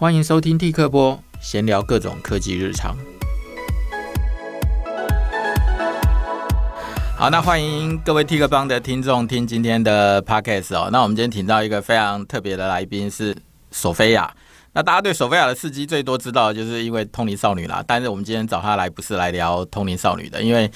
[0.00, 2.96] 欢迎收听 T 客播，闲聊各种科技日常。
[7.18, 10.88] 好，那欢迎各位 T 客帮的听众听今天的 Podcast 哦。
[10.90, 13.36] 那我们今天请到一个非常特别的来宾是
[13.72, 14.34] 索菲亚。
[14.72, 17.84] 那大家对索菲亚的事迹最多知道就是因为通灵少女啦。
[17.86, 20.70] 但是我们今天找她来不是来聊通灵少女的，因为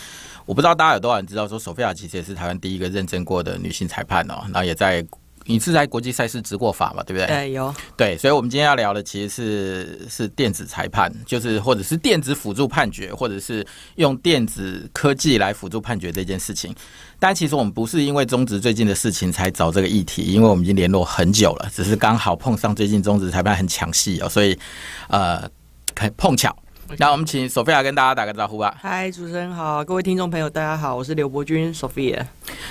[0.44, 4.42] 我不知道大家有多少人知道说索菲亚其实也是台湾第一个认证过的女性裁判哦。
[4.52, 5.02] 然后也在。
[5.46, 7.02] 你是在国际赛事执过法嘛？
[7.02, 7.26] 对不对？
[7.26, 7.74] 对，有。
[7.96, 13.66] 对，所以，我们今天要聊的其实是是电子裁判，就是或者是电子辅助判决，或者是
[13.96, 16.74] 用电子科技来辅助判决这件事情。
[17.18, 24.58] 但其实我们不是因为中职最近的事情才找这个议题，因为我们已经联络很久了，只是刚好碰上最近中职裁判很抢戏哦，所以
[25.08, 25.46] 呃，
[26.16, 26.56] 碰巧。
[26.98, 28.74] 那我们请索菲亚跟大家打个招呼吧。
[28.80, 32.26] 嗨，主持人好，各位听众朋友，大家好，我是刘伯钧，索菲亚。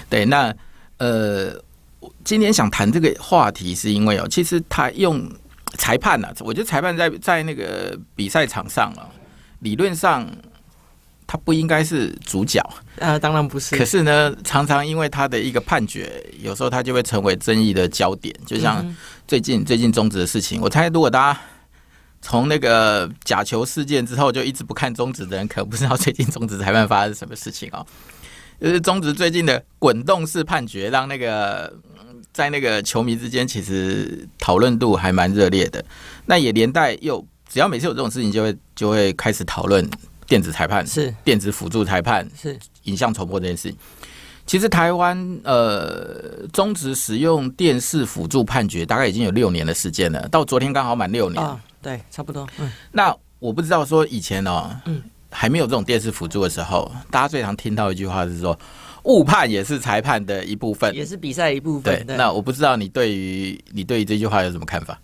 [0.09, 0.51] 对，那
[0.97, 1.55] 呃。
[2.23, 5.29] 今天想谈这个话题，是因为哦，其实他用
[5.77, 9.09] 裁判呢，我觉得裁判在在那个比赛场上啊，
[9.59, 10.27] 理论上
[11.25, 12.61] 他不应该是主角，
[12.97, 13.75] 呃，当然不是。
[13.75, 18.35] 可是呢，常常因为他的一个判决，有时候他就会成为争议的焦点。
[18.45, 18.85] 就像
[19.27, 21.39] 最近最近终止的事情，我猜如果大家
[22.21, 27.85] 从那个假球事件之后就一直不看中止的人，可能不知道最近中止裁判发生什么事情哦。
[28.63, 31.71] 就是中职最近的滚动式判决，让那个
[32.31, 35.83] 在那个球迷之间其实讨论度还蛮热烈的。
[36.25, 39.85] 那也连带又只要每次有这种事情，就会就会开始讨论
[40.27, 43.77] 电子裁判是电子辅助裁判是影像重播这件事情。
[44.45, 51.43] 其实台湾呃中职使用电视辅助判决大概已经有六年的时间了，到昨天刚好满六年。
[51.43, 52.47] 哦，对，差不多。
[52.59, 55.03] 嗯，那我不知道说以前哦，嗯。
[55.33, 58.57] 还没有这种电视辅助的时候，大家最常听到一句话是说，
[59.03, 61.95] 误判也是裁判的一部分，也是比赛一部分。
[61.95, 64.97] 对，对，那我不知道你对于你对于这句话有什么看法？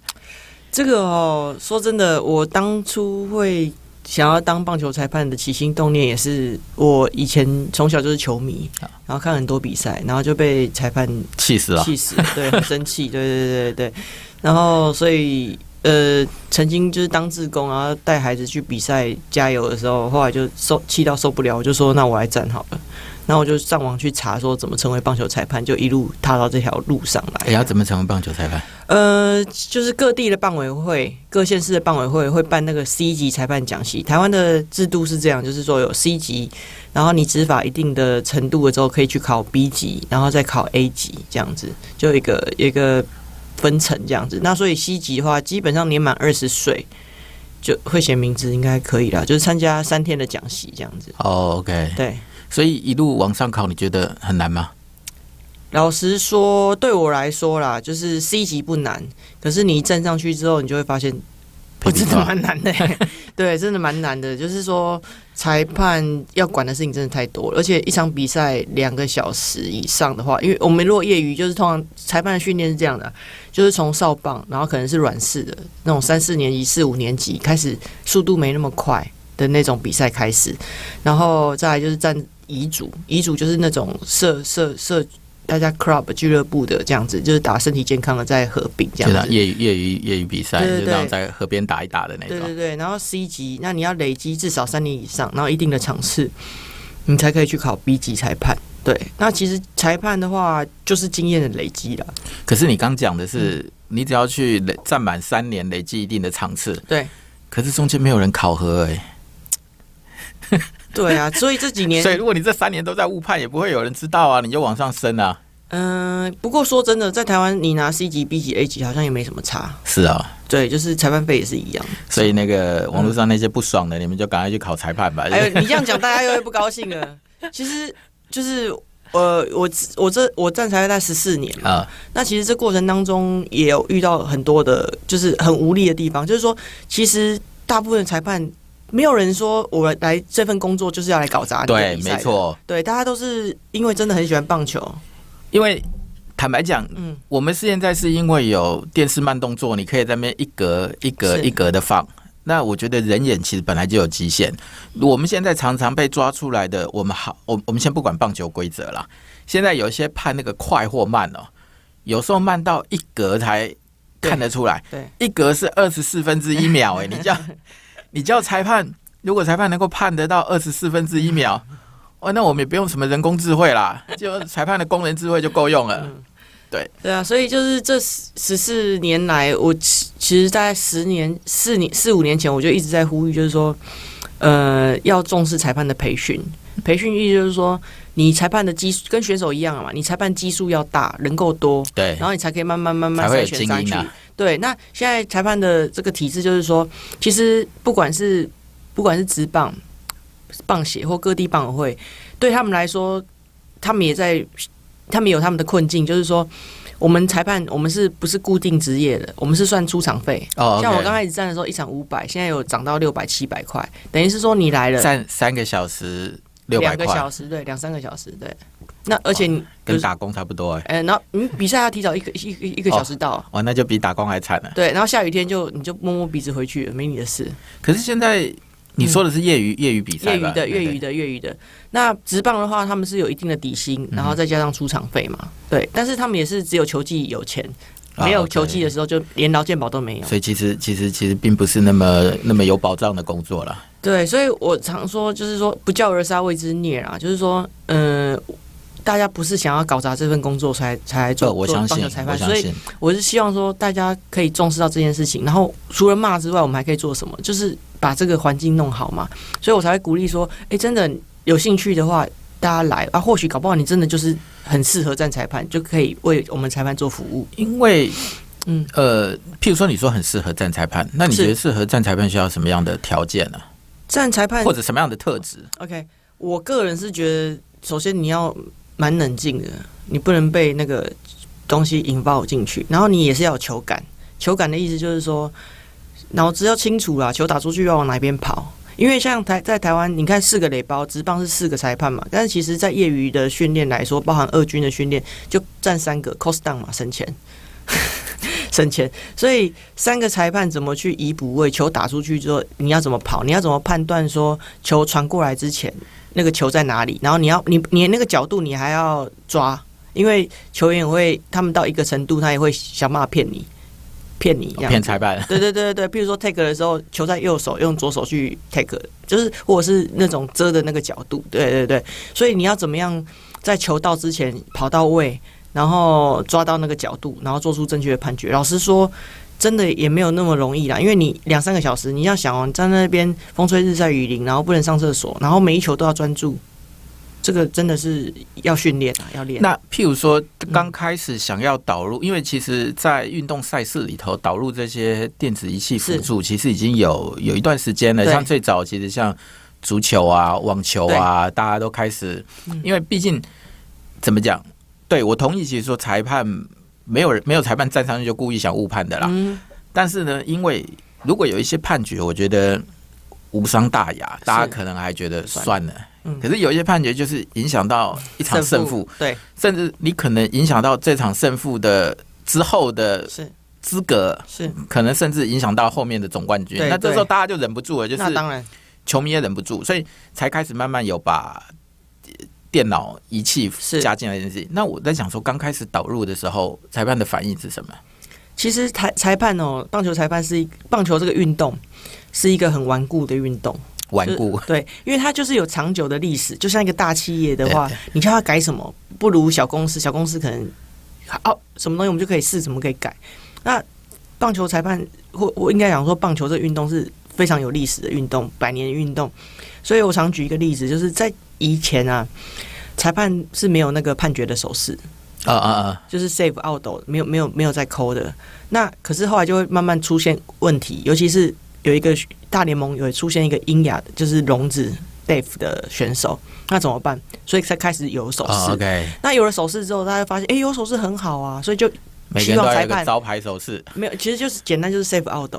[0.71, 3.71] 这个哦，说真的，我当初会
[4.05, 8.69] 想要当棒球裁判的起心动念，也是我以前从小就是球迷，
[9.05, 13.93] 然后看很多比赛，然后就被裁判气死了，气死，对，很生气，对对对对对，
[14.41, 15.57] 然后所以。
[15.81, 22.79] 呃，曾经就是当志工，然后带孩子去比赛加油的时候，后来就受气到受不了，我就说那我来站好了。
[23.25, 27.47] 然后我就上网去查说怎么成为棒球裁判，就一路踏到这条路上来。
[27.47, 28.59] 哎，要怎么成为棒球裁判？
[28.87, 34.01] 呃，就是各地的棒委会、各县市的棒委会会办那个 C 级裁判讲习。
[34.01, 36.49] 台湾的制度是这样，就是说有 C 级，
[36.91, 43.05] 然后你执法一定的程度了之后，可以去考 B 级，然后再考 A 级，这样子就一个一个。
[43.61, 46.85] 分层这样子，那所以 C 级的话，基本上年满二十岁
[47.61, 49.25] 就会写名字，应该可以了。
[49.25, 51.13] 就是参加三天的讲习这样子。
[51.17, 52.17] 哦，OK，对，
[52.49, 54.71] 所以一路往上考，你觉得很难吗？
[55.71, 59.03] 老实说，对我来说啦，就是 C 级不难，
[59.39, 61.13] 可是你一站上去之后，你就会发现。
[61.85, 62.73] 我真的蛮难的，
[63.37, 64.35] 对，真的蛮难的。
[64.35, 65.01] 就是说，
[65.39, 73.13] 裁判要管的事情真的太多了，而且一场比赛两个小时以上的话，因为我们如果业余，就是通常裁判的训练是这样的，
[73.49, 77.73] 就是从哨棒，然后可能是软式的那种三四年级、四五年级开始，
[78.03, 80.53] 速度没那么快的那种比赛开始，
[81.03, 82.13] 然后再来就是站
[82.47, 85.05] 遗嘱，遗嘱就是那种设设设。
[85.49, 92.39] 大家 club 俱乐部的这样子，就是打身体健康的在合并这样子，业余业余业余比赛，就这样在河边打一打的那种。
[92.39, 96.29] 对对对，然后 C 级，那你要累积至少三年以上，然后一定的场次，
[97.05, 98.55] 你才可以去考 B 级裁判。
[98.83, 102.13] 对，那其实裁判的话，就是经验的累积了。
[102.45, 106.81] 可是你刚讲的是，你只要去累站满三年，累积一定的场次。
[106.87, 107.07] 对，
[107.49, 109.01] 可是中间没有人考核哎、
[110.51, 110.61] 欸。
[110.95, 115.39] 对啊，所以这几年，所以如果你这三年都在误判，也不会有人知道啊，你就往上升啊。
[115.69, 119.71] 嗯、呃，不过说真的，在台湾你拿 C 级、B 级、A 级好像也没什么差。
[119.85, 121.85] 是啊，对，就是裁判费也是一样。
[122.09, 125.27] 所以那个网络上那些不爽的，嗯、你们就赶快去考裁判吧。
[125.29, 127.15] 哎呦，你这样讲，大家又会不高兴了。
[127.53, 127.93] 其实
[128.31, 128.73] 就是
[129.11, 136.25] 呃，我我这我站裁判在十四年啊，那其实这过程当中也有遇到很多的，就是很无力的地方。
[136.25, 138.51] 就是说，其实大部分裁判。
[138.91, 141.67] 没有人说我来这份工作就是要来搞砸你。
[141.67, 142.57] 对，没错。
[142.65, 144.95] 对，大家都是因为真的很喜欢棒球。
[145.51, 145.83] 因为
[146.37, 152.07] 坦白讲，嗯，我们现在是因为有电视慢动作，你可以在那边一格一格一格的放。
[152.43, 154.51] 那我觉得人眼其实本来就有极限。
[154.99, 159.07] 我们现在常常被抓出来的，我们好，我我们先不管棒球规则了。
[159.45, 161.45] 现在有一些判那个快或慢哦，
[162.05, 163.71] 有时候慢到一格才
[164.21, 164.83] 看得出来。
[164.89, 167.37] 对，对，一格是二十四分之一秒，哎，你这样。
[168.11, 168.87] 你叫裁判，
[169.21, 171.61] 如果裁判能够判得到二十四分之一秒，
[172.19, 176.07] 哦，那我们也不用什么人工智慧啦，就裁判的工人智慧就够用了。
[176.71, 183.75] 对对啊，所以就是这十四年来，我其实，在十年、四年、四五年前，我就一直在呼吁，就是说，
[184.37, 186.39] 呃，要重视裁判的培训。
[186.83, 187.81] 培训意义就是说，
[188.19, 193.93] 你裁判的基数跟选手一样嘛，你裁判基数要大，人够多，对，然后你才可以慢慢慢慢筛选上去。
[193.93, 196.85] 啊、对，那现在裁判的这个体制就是说，
[197.21, 198.49] 其实不管是
[198.93, 199.73] 不管是职棒、
[200.65, 201.97] 棒协或各地棒委会，
[202.37, 203.23] 对他们来说，
[203.79, 204.45] 他们也在，
[205.09, 206.45] 他们有他们的困境，就是说，
[206.97, 209.33] 我们裁判我们是不是固定职业的？
[209.37, 210.45] 我们是算出场费。
[210.57, 216.37] 像我刚开始站的时候，一场五百，现在有涨到六百、七百块，等于是说你来了站三个小时。
[216.77, 218.55] 两个小时，对，两三个小时，对。
[219.05, 219.49] 那而且
[219.83, 220.99] 跟打工差不多哎、欸。
[220.99, 224.71] 哎，然后你比赛要提早一个一个一个小时到哦，哦，那就比打工还惨了。
[224.75, 227.49] 对，然后下雨天就你就摸摸鼻子回去了，没你的事。
[227.81, 228.53] 可是现在
[228.95, 231.55] 你说的是业余、嗯、业余比赛，业余的业余的业余的。
[231.91, 235.37] 那职棒的话，他们是有一定的底薪，然后再加上出场费嘛。
[235.41, 237.67] 嗯、对，但是他们也是只有球技有钱。
[238.17, 240.25] 没有球技的时候，就连劳健保都没有。
[240.25, 243.85] 所以其实其实其实并不是那么那么有保障的工作了。
[244.01, 247.17] 对，所以我常说，就是说不教而杀谓之孽啊。
[247.17, 248.41] 就是说，嗯、呃，
[249.03, 252.37] 大家不是想要搞砸这份工作才才来做，我相信，做棒球裁判。
[252.37, 255.43] 所以我是希望说，大家可以重视到这件事情。
[255.43, 257.37] 然后除了骂之外，我们还可以做什么？
[257.41, 259.27] 就是把这个环境弄好嘛。
[259.61, 261.09] 所以我才会鼓励说，哎，真的
[261.43, 262.25] 有兴趣的话。
[262.61, 264.35] 大家来啊，或许搞不好你真的就是
[264.65, 267.47] 很适合站裁判，就可以为我们裁判做服务。
[267.55, 268.11] 因为，
[268.65, 273.57] 嗯呃，譬如说你说很适合站裁判，那你觉得适合站裁判需要什么样的条件呢？
[274.09, 276.05] 站裁判或者什么样的特质？OK，
[276.37, 278.53] 我个人是觉得，首先你要
[278.97, 279.69] 蛮冷静的，
[280.07, 281.09] 你不能被那个
[281.67, 284.03] 东西引爆进去，然后你也是要有球感。
[284.39, 285.49] 球感的意思就是说，
[286.31, 288.73] 脑子要清楚啦，球打出去要往哪边跑。
[288.95, 297.25] 因为像台在台湾，你看四个垒包，直棒是四个裁判嘛，但是其实，在业余的训练来说，包含二军的训练，就占三个 cost down 嘛，省钱，
[298.79, 299.09] 省钱。
[299.35, 305.93] 所以三个裁判怎么去移补位，球打出去之后，你要怎么跑，你要怎么判断说球传过来之前
[306.33, 309.79] 那个球在哪里，然后你要你你那个角度你还要抓，
[310.13, 313.65] 因为球员也会他们到一个程度，他也会想办法骗你。
[314.39, 315.37] 骗你，骗裁判。
[315.49, 318.97] 对对对对对，比如说 take 的时候，球在右手，用左手去 take，
[319.27, 321.43] 就是或者是那种遮的那个角度。
[321.51, 322.01] 对对对，
[322.33, 323.21] 所以你要怎么样
[323.61, 325.37] 在球到之前跑到位，
[325.73, 328.51] 然后抓到那个角度，然后做出正确的判决。
[328.51, 329.11] 老实说，
[329.57, 336.57] 真的也没有那么容易啦，因为你两三个小时，你要想哦，你站在那边风吹日晒雨淋，然后不能上厕所，然后每一球都要专注。
[337.41, 338.31] 这个真的是
[338.63, 339.61] 要训练啊，要练。
[339.61, 340.43] 那譬如说，
[340.73, 348.25] 刚开始想要导入，嗯、因为其实，在运动赛事里头导入这些电子仪器辅助，其实已经有有一段时间了。
[348.25, 349.35] 像最早，其实像
[349.81, 352.45] 足球啊、网球啊，大家都开始，
[352.83, 353.41] 因为毕竟
[354.19, 354.61] 怎么讲？
[355.09, 356.45] 对，我同意，其实说裁判
[357.03, 359.27] 没有人没有裁判站上去就故意想误判的啦。
[359.29, 359.59] 嗯、
[359.91, 360.85] 但是呢，因为
[361.23, 362.81] 如果有一些判决，我觉得
[363.51, 365.93] 无伤大雅，大家可能还觉得算了。
[366.39, 372.15] 可是有一些判决就是影响到一场胜负，对，甚至你可能影响到这场胜负的
[372.45, 373.27] 之后的
[373.81, 374.71] 资格，是。
[374.87, 376.77] 可能甚至影响到后面的总冠军。
[376.87, 378.63] 那这时候大家就忍不住了，就是当然。
[379.05, 380.05] 球迷也忍不住，所以
[380.35, 381.63] 才开始慢慢有把
[382.71, 384.67] 电脑仪器是加进来这件事情。
[384.71, 387.93] 那我在想说，刚开始导入的时候，裁判的反应是什么？
[388.55, 391.77] 其实裁裁判哦，棒球裁判是一棒球这个运动
[392.31, 393.77] 是一个很顽固的运动。
[394.11, 399.99] 顽固对，因为它就是有长久的历史，就像一个大企业的话，你叫它改什么，不如小公司。
[399.99, 400.67] 小公司可能
[401.43, 403.15] 哦，什么东西我们就可以试，什么可以改。
[403.63, 403.83] 那
[404.39, 407.09] 棒球裁判，或我应该讲说，棒球这个运动是
[407.39, 409.31] 非常有历史的运动，百年的运动。
[409.81, 412.27] 所以我常举一个例子，就是在以前啊，
[412.97, 414.99] 裁判是没有那个判决的手势
[415.45, 418.33] 啊啊啊，就是 save out，没有没有没有在抠的。
[418.67, 421.55] 那可是后来就会慢慢出现问题，尤其是。
[421.83, 422.13] 有一个
[422.49, 424.93] 大联盟有出现一个英雅的，就是聋子
[425.25, 427.17] deaf 的选手，那怎么办？
[427.45, 428.51] 所以才开始有手势。
[428.51, 429.05] Oh, okay.
[429.23, 431.89] 那有了手势之后，大家发现，哎、欸，有手势很好啊，所以就
[432.35, 435.49] 希望裁判招牌手势没有，其实就是简单，就是 save out。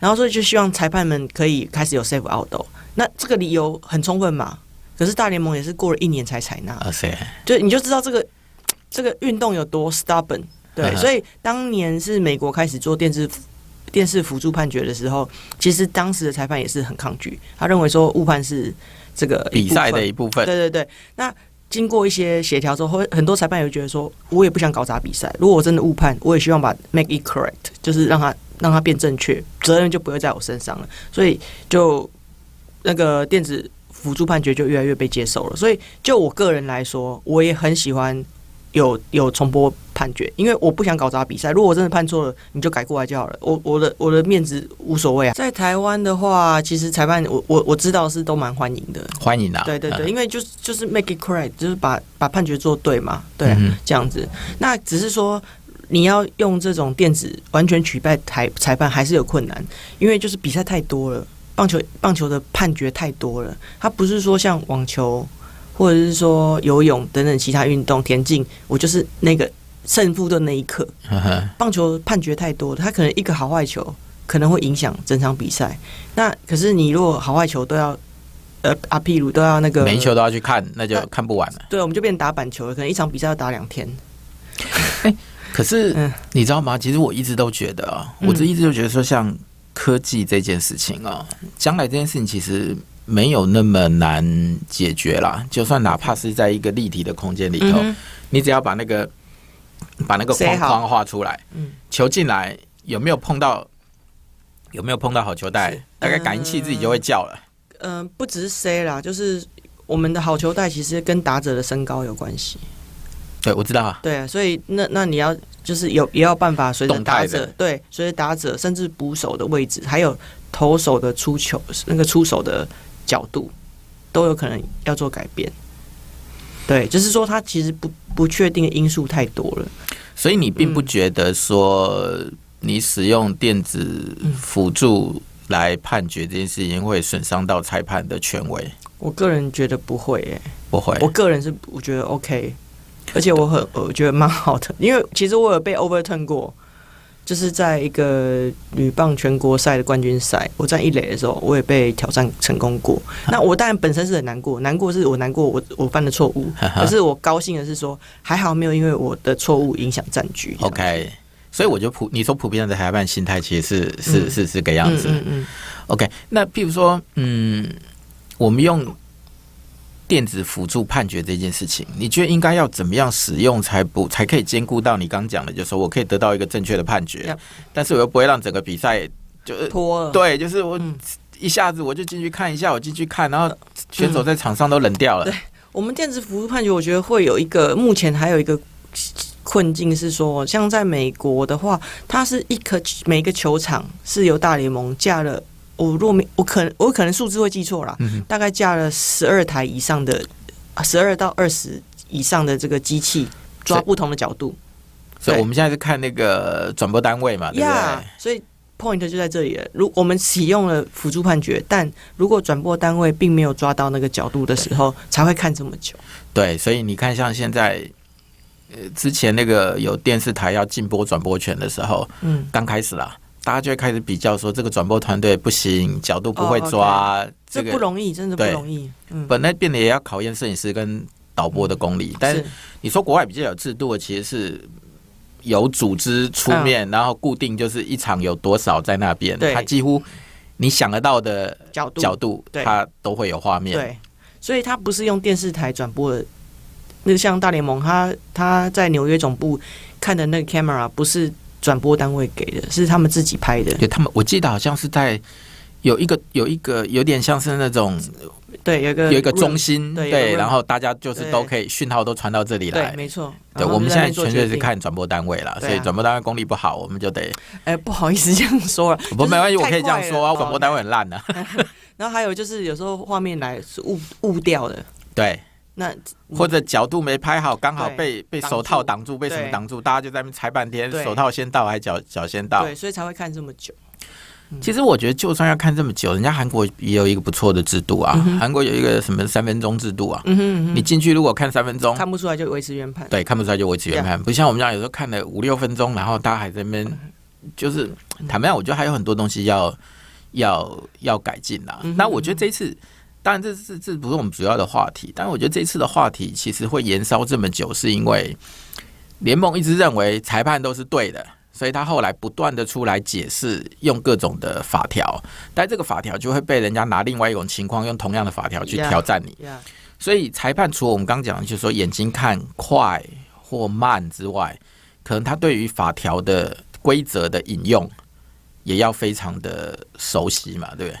[0.00, 2.66] 然后所以就希望裁判们可以开始有 save out。
[2.94, 4.58] 那这个理由很充分嘛？
[4.98, 6.72] 可是大联盟也是过了一年才采纳。
[6.74, 7.12] 啊，是。
[7.44, 8.24] 就你就知道这个
[8.90, 10.42] 这个运动有多 stubborn。
[10.74, 13.28] 对，所以当年是美国开始做电视。
[13.90, 15.26] 电视辅助判决的时候，
[15.58, 18.72] 其实当时的裁判也是很抗拒，他认为说误判是
[19.16, 20.44] 这个比赛的一部分。
[20.44, 20.86] 对对对，
[21.16, 21.34] 那
[21.70, 25.34] 经过一些协调之后，很多裁判也会觉得说，我也不想搞砸比赛。
[25.38, 30.88] 如果我真的误判，我也希望把 make it correct，就是让他让它变正确，责任就不会在我身上了。
[31.12, 31.38] 所以
[31.68, 32.08] 就
[32.82, 35.56] 那个电子辅助判决就越来越被接受了。
[35.56, 38.24] 所以就我个人来说，我也很喜欢
[38.72, 39.72] 有有重播。
[39.98, 41.50] 判决，因为我不想搞砸比赛。
[41.50, 43.36] 如果我真的判错了，你就改过来就好了。
[43.40, 45.32] 我我的我的面子无所谓啊。
[45.34, 49.64] 在台湾的话，其实裁判我我我知道是都蛮欢迎的，欢迎啊。
[49.64, 54.28] 对对对，嗯、因为就是就是 make it correct，就是把把判决做对嘛，对、啊嗯，这样子。
[54.60, 55.42] 那只是说
[55.88, 59.64] 你要用这种电子完全取代裁裁判还是有困难，
[59.98, 65.26] 因为就是比赛太多了，棒球棒球的判决太多了，它不是说像网球。
[65.78, 69.48] 或者是说游泳等等其他运动，田径，我就是那个
[69.86, 70.84] 胜负的那一刻。
[71.56, 73.94] 棒球判决太多，了，它可能一个好坏球
[74.26, 75.78] 可能会影响整场比赛。
[76.16, 77.96] 那可是你如果好坏球都要，
[78.62, 81.60] 呃啊，譬如都要那个每一球都要去看，那就看不完了。
[81.70, 83.88] 对，我们就变打板球了，可能一场比赛要打两天。
[85.04, 85.16] 欸，
[85.52, 86.78] 可是你知道吗？
[86.78, 89.36] 其实我一直都觉得啊，我这一直都觉得说，像
[89.72, 91.26] 科技这件事情啊，
[91.56, 92.76] 将来这件事情其实。
[93.10, 94.22] 没有那么难
[94.68, 97.96] 解决啦，就算哪怕是在一个立体的空间里头，嗯、
[98.28, 99.08] 你只要把那个
[100.06, 103.66] 把那个框框画出来，嗯、球进来有没有碰到
[104.72, 107.40] 有没有碰到好球带，大概感应器自己就会叫了。
[107.78, 109.42] 嗯、呃，不只是 C 啦，就是
[109.86, 112.58] 我们的好球带其实跟打者的身高有关系。
[113.42, 113.98] 对，我知道啊。
[114.02, 120.16] 对啊，所以那那你要就是有也要办法随着打者对随着打者甚至捕手的位置，还有
[120.52, 122.66] 投手的出球那个出手的。
[123.08, 123.50] 角度
[124.12, 125.50] 都有可能要做改变，
[126.66, 129.66] 对，就是说他其实不不确定的因素太多了，
[130.14, 132.06] 所以你并不觉得说
[132.60, 138.70] 你使用电子辅助来判决这件事情会损伤到裁判的权威？
[138.98, 140.94] 我个人觉得不会，欸，不会。
[141.00, 142.54] 我个人是我觉得 OK，
[143.14, 146.52] 而且我很我觉得蛮好的，因为其实我有被 overturn 过。
[147.28, 152.98] 就是在一个女棒全国赛的冠军赛，我站一垒的时候，我也被挑战成功过。
[153.30, 160.56] 那我当然本身是很难过，难过是我难过我我犯的错误， 可是我高兴的是说，还好没有因为我的错误影响战局。
[160.60, 161.12] OK，
[161.52, 165.08] 所以我觉得普你说普遍的裁判心态其实是是是是个样子。
[165.10, 165.46] 嗯嗯。
[165.88, 167.70] OK，那譬如说，嗯，
[168.38, 168.82] 我们用。
[170.08, 177.36] 电子辅助判决这件事情，你觉得应该要怎么样使用才不才可以兼顾到你刚讲的，就是说我可以得到一个正确的判决，
[177.74, 179.06] 但是我又不会让整个比赛
[179.44, 180.10] 就拖了。
[180.10, 180.80] 对，就是我
[181.38, 183.54] 一下子我就进去看一下，我进去看，然后
[183.92, 185.26] 选手在场上都冷掉了。
[185.26, 185.34] 对，
[185.72, 188.58] 我们电子辅助判决，我觉得会有一个目前还有一个
[189.42, 195.42] 困境是说，像在美国的话，它是一颗每个球场是由大联盟架了。
[195.78, 200.22] 我若没，我可能我可能数字会记错了，大概架了十二台以上的，
[200.84, 203.26] 十二到二十以上的这个机器
[203.64, 204.54] 抓不同的角度。
[205.20, 208.40] 所以我们现在是看那个转播单位嘛，对不对所以
[208.78, 209.66] point 就在这里了。
[209.72, 215.96] 如我们启用了辅助判决，但如果转播单位并没有抓到那个角度的时候，才会看这么久。
[216.32, 217.82] 对，所以你看，像现在，
[218.72, 223.16] 呃，之前那个有电视台要禁播转播权的时候，嗯，刚开始啦。
[223.48, 228.90] 大家就会开始比较说，这个转播团队不行，角度不会抓，这个不容易，真的不容易。
[229.26, 231.02] 本来变得也要考验摄影师跟
[231.34, 232.14] 导播的功力。
[232.20, 232.44] 但是
[232.82, 234.68] 你说国外比较有制度的，其实是
[235.44, 240.02] 有组织出面，然后固定就是一场有多少在那边，他几乎
[240.58, 243.74] 你想得到的角度角度，他都会有画面。
[243.74, 243.96] 对，
[244.42, 246.22] 所以他不是用电视台转播的，
[247.02, 249.58] 那像大联盟，他他在纽约总部
[249.98, 251.32] 看的那个 camera 不是。
[251.60, 255.20] 转播单位给的是他们自己拍的，对他们，我记得好像是在
[255.82, 258.00] 有一个有一个有点像是那种
[258.64, 263.32] 对，有一个有一个中心对，对，然后大家就是都可以讯号都传到这里来，对，没错。
[263.54, 267.22] 对，我们现在纯粹是看转播单位了，所以转播单位功力不好，我们就得
[267.64, 271.20] 哎、欸，不好意思这样说了， 不没关系，我可以这样说啊，转播单位很烂的。
[271.96, 274.84] 然后还有就是有时候画面来是误误掉的，
[275.14, 275.40] 对。
[275.78, 275.94] 那
[276.36, 282.64] 或者角度没拍好，刚好被被手套挡住，被什么挡住，大家就在那边猜半天，手套先到还是脚脚先到？
[282.64, 283.72] 对，所以才会看这么久。
[284.60, 288.14] 其实我觉得，就算要看这么久，人家韩国也有一个不错的制度啊。
[288.40, 290.20] 韩国有一个什么三分钟制度啊？
[290.24, 293.06] 你进去如果看三分钟，看不出来就维持原判。
[293.08, 296.98] 对，看不出来就维持原判，不像我们家有时候看了五六分钟，然后大家还在那边，
[297.56, 297.88] 就是
[298.26, 299.72] 坦白讲，我觉得还有很多东西要
[300.32, 301.80] 要要改进啦。
[301.96, 302.76] 那我觉得这一次。
[303.28, 305.12] 当然，这这这不是我们主要的话题。
[305.14, 308.34] 但我觉得这次的话题其实会延烧这么久，是因为
[309.18, 315.22] 联盟一直认为裁判都是对的，所以他后来不断的出来解释，用各种的法条。
[315.52, 319.36] 但这个法条就会被人家拿另外一种情况，用同样的法条去挑战你。
[319.98, 323.04] 所以裁判除了我们刚讲的，就是说眼睛看快
[323.34, 324.58] 或慢之外，
[325.02, 327.86] 可能他对于法条的规则的引用
[328.62, 331.00] 也要非常的熟悉嘛，对不对？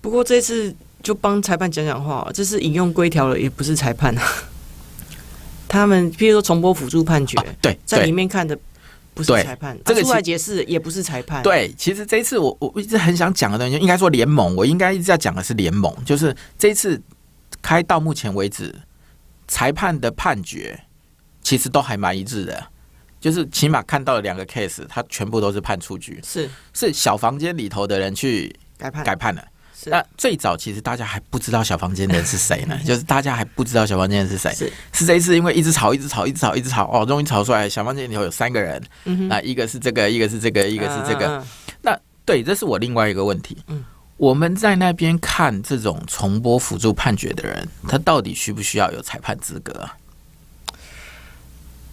[0.00, 0.72] 不过这次。
[1.02, 4.22] 就帮裁判讲讲话，这是引用规条了，也不是裁判啊。
[5.68, 8.58] 他们譬如说重播辅助判决，哦、对，在里面看的
[9.14, 11.42] 不是裁判，这个出来解释也不是裁判。
[11.44, 17.00] 对，其实这一次我我一直很想讲的东西，应该说联盟，我应该一直在讲的是联盟，就是这一次
[17.62, 18.74] 开到目前为止，
[19.46, 20.80] 裁判的判决
[21.40, 22.66] 其实都还蛮一致的，
[23.20, 29.44] 就是起码看到了两个 case，他全部都是判出局，是是小房间里头的人去改判改判了。
[29.86, 32.78] 那最早其实大家还不知道小房间的人是谁呢？
[32.84, 38.82] 就是大家还不知道小房间的是谁，是是这一次因为一直吵，一直吵，一直吵，一直吵，哦，终于吵出来，小房间里头有三个人，
[39.28, 41.42] 那一个是这个，一个是这个，一个是这个。
[41.82, 43.56] 那对，这是我另外一个问题。
[44.16, 49.96] 我们在那边看这种重播辅助判决的人，他到底需不需要有裁判资格啊？